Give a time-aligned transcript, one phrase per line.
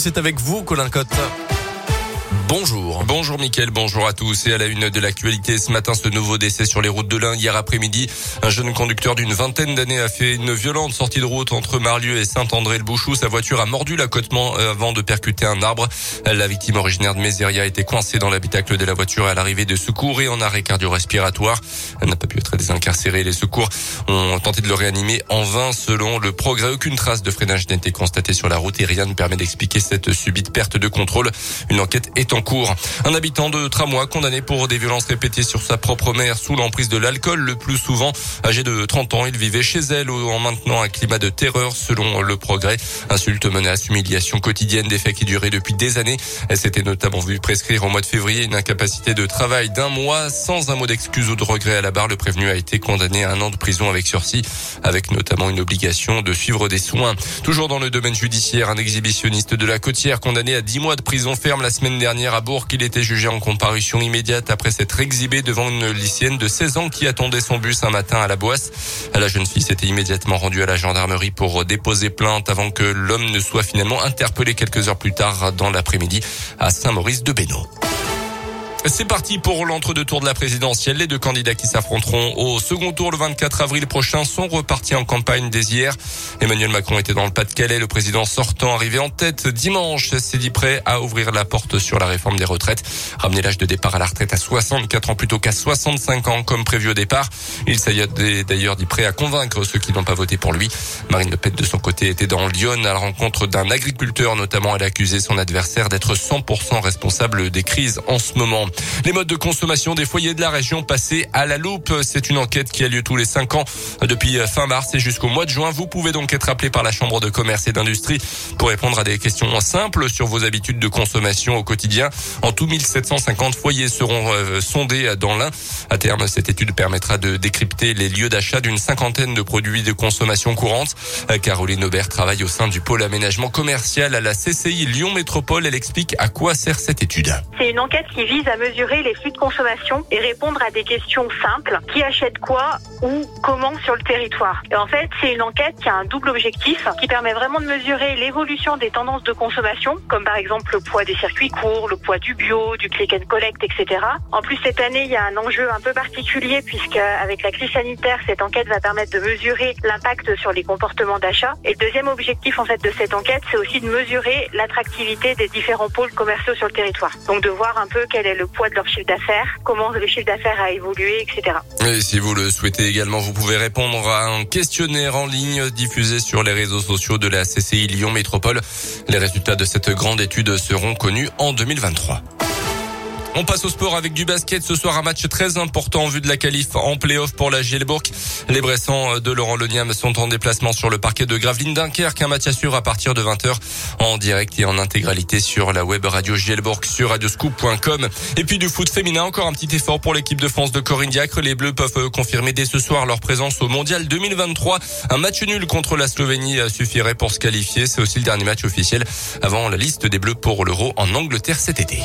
[0.00, 1.08] C'est avec vous, Colin Cotte.
[2.48, 3.04] Bonjour.
[3.04, 4.46] Bonjour Mickaël, bonjour à tous.
[4.46, 7.18] Et à la une de l'actualité ce matin, ce nouveau décès sur les routes de
[7.18, 7.34] l'Ain.
[7.34, 8.08] Hier après-midi,
[8.42, 12.16] un jeune conducteur d'une vingtaine d'années a fait une violente sortie de route entre Marlieu
[12.16, 13.16] et Saint-André-le-Bouchou.
[13.16, 15.88] Sa voiture a mordu l'accotement avant de percuter un arbre.
[16.24, 19.66] La victime originaire de Méséria a été coincée dans l'habitacle de la voiture à l'arrivée
[19.66, 21.60] de secours et en arrêt cardio-respiratoire.
[22.00, 23.24] Elle n'a pas pu être désincarcérée.
[23.24, 23.68] Les secours
[24.08, 25.72] ont tenté de le réanimer en vain.
[25.72, 29.04] Selon le progrès, aucune trace de freinage n'a été constatée sur la route et rien
[29.04, 31.30] ne permet d'expliquer cette subite perte de contrôle.
[31.68, 32.74] Une enquête est en cours.
[33.04, 36.88] Un habitant de Tramois condamné pour des violences répétées sur sa propre mère sous l'emprise
[36.88, 38.12] de l'alcool, le plus souvent
[38.44, 39.26] âgé de 30 ans.
[39.26, 42.76] Il vivait chez elle en maintenant un climat de terreur selon le progrès.
[43.10, 46.16] Insultes, menaces, humiliations quotidiennes, des faits qui duraient depuis des années.
[46.48, 50.30] Elle s'était notamment vue prescrire au mois de février une incapacité de travail d'un mois
[50.30, 52.08] sans un mot d'excuse ou de regret à la barre.
[52.08, 54.42] Le prévenu a été condamné à un an de prison avec sursis,
[54.82, 57.14] avec notamment une obligation de suivre des soins.
[57.42, 61.02] Toujours dans le domaine judiciaire, un exhibitionniste de la côtière condamné à 10 mois de
[61.02, 62.66] prison ferme la semaine dernière à Bourg.
[62.72, 66.88] Il était jugé en comparution immédiate après s'être exhibé devant une lycéenne de 16 ans
[66.88, 68.70] qui attendait son bus un matin à la Boisse.
[69.14, 73.30] La jeune fille s'était immédiatement rendue à la gendarmerie pour déposer plainte avant que l'homme
[73.30, 76.20] ne soit finalement interpellé quelques heures plus tard dans l'après-midi
[76.58, 77.66] à Saint-Maurice de Bénaud.
[78.86, 80.98] C'est parti pour l'entre-deux tours de la présidentielle.
[80.98, 85.04] Les deux candidats qui s'affronteront au second tour le 24 avril prochain sont repartis en
[85.04, 85.94] campagne dès hier.
[86.40, 87.80] Emmanuel Macron était dans le Pas-de-Calais.
[87.80, 91.98] Le président sortant arrivé en tête dimanche s'est dit prêt à ouvrir la porte sur
[91.98, 92.82] la réforme des retraites.
[93.18, 96.64] Ramener l'âge de départ à la retraite à 64 ans plutôt qu'à 65 ans comme
[96.64, 97.28] prévu au départ.
[97.66, 97.94] Il s'est
[98.46, 100.68] d'ailleurs dit prêt à convaincre ceux qui n'ont pas voté pour lui.
[101.10, 104.76] Marine Le Pen de son côté était dans Lyon à la rencontre d'un agriculteur notamment.
[104.76, 108.66] Elle a accusé son adversaire d'être 100% responsable des crises en ce moment.
[109.04, 111.92] Les modes de consommation des foyers de la région passés à la loupe.
[112.02, 113.64] C'est une enquête qui a lieu tous les cinq ans
[114.02, 115.70] depuis fin mars et jusqu'au mois de juin.
[115.70, 118.18] Vous pouvez donc être appelé par la Chambre de commerce et d'industrie
[118.58, 122.10] pour répondre à des questions simples sur vos habitudes de consommation au quotidien.
[122.42, 125.50] En tout, 1750 foyers seront euh, sondés dans l'un.
[125.90, 129.92] À terme, cette étude permettra de décrypter les lieux d'achat d'une cinquantaine de produits de
[129.92, 130.94] consommation courante.
[131.30, 135.66] Euh, Caroline Aubert travaille au sein du pôle aménagement commercial à la CCI Lyon Métropole.
[135.66, 137.34] Elle explique à quoi sert cette étude.
[137.58, 140.84] C'est une enquête qui vise à mesurer les flux de consommation et répondre à des
[140.84, 141.78] questions simples.
[141.92, 145.88] Qui achète quoi ou comment sur le territoire Et en fait, c'est une enquête qui
[145.88, 150.24] a un double objectif qui permet vraiment de mesurer l'évolution des tendances de consommation, comme
[150.24, 153.62] par exemple le poids des circuits courts, le poids du bio, du click and collect,
[153.62, 154.00] etc.
[154.32, 157.50] En plus, cette année, il y a un enjeu un peu particulier puisque avec la
[157.52, 161.54] crise sanitaire, cette enquête va permettre de mesurer l'impact sur les comportements d'achat.
[161.64, 165.48] Et le deuxième objectif en fait de cette enquête, c'est aussi de mesurer l'attractivité des
[165.48, 167.12] différents pôles commerciaux sur le territoire.
[167.26, 170.06] Donc de voir un peu quel est le poids de leur chiffre d'affaires, comment le
[170.06, 171.56] chiffre d'affaires a évolué, etc.
[171.86, 176.20] Et si vous le souhaitez également, vous pouvez répondre à un questionnaire en ligne diffusé
[176.20, 178.60] sur les réseaux sociaux de la CCI Lyon Métropole.
[179.08, 182.22] Les résultats de cette grande étude seront connus en 2023.
[183.38, 184.64] On passe au sport avec du basket.
[184.64, 187.62] Ce soir, un match très important en vue de la qualif en playoff pour la
[187.62, 188.02] Gielbourg.
[188.48, 192.20] Les Bressans de Laurent Leniam sont en déplacement sur le parquet de Gravelines Dunkerque.
[192.20, 193.54] Un match suivre à partir de 20h
[194.00, 198.08] en direct et en intégralité sur la web radio Gielbourg sur radioscoop.com.
[198.38, 201.10] Et puis du foot féminin, encore un petit effort pour l'équipe de France de Corinne
[201.10, 201.40] Diacre.
[201.40, 204.80] Les Bleus peuvent confirmer dès ce soir leur présence au Mondial 2023.
[205.10, 207.86] Un match nul contre la Slovénie suffirait pour se qualifier.
[207.86, 209.04] C'est aussi le dernier match officiel
[209.42, 212.02] avant la liste des Bleus pour l'Euro en Angleterre cet été.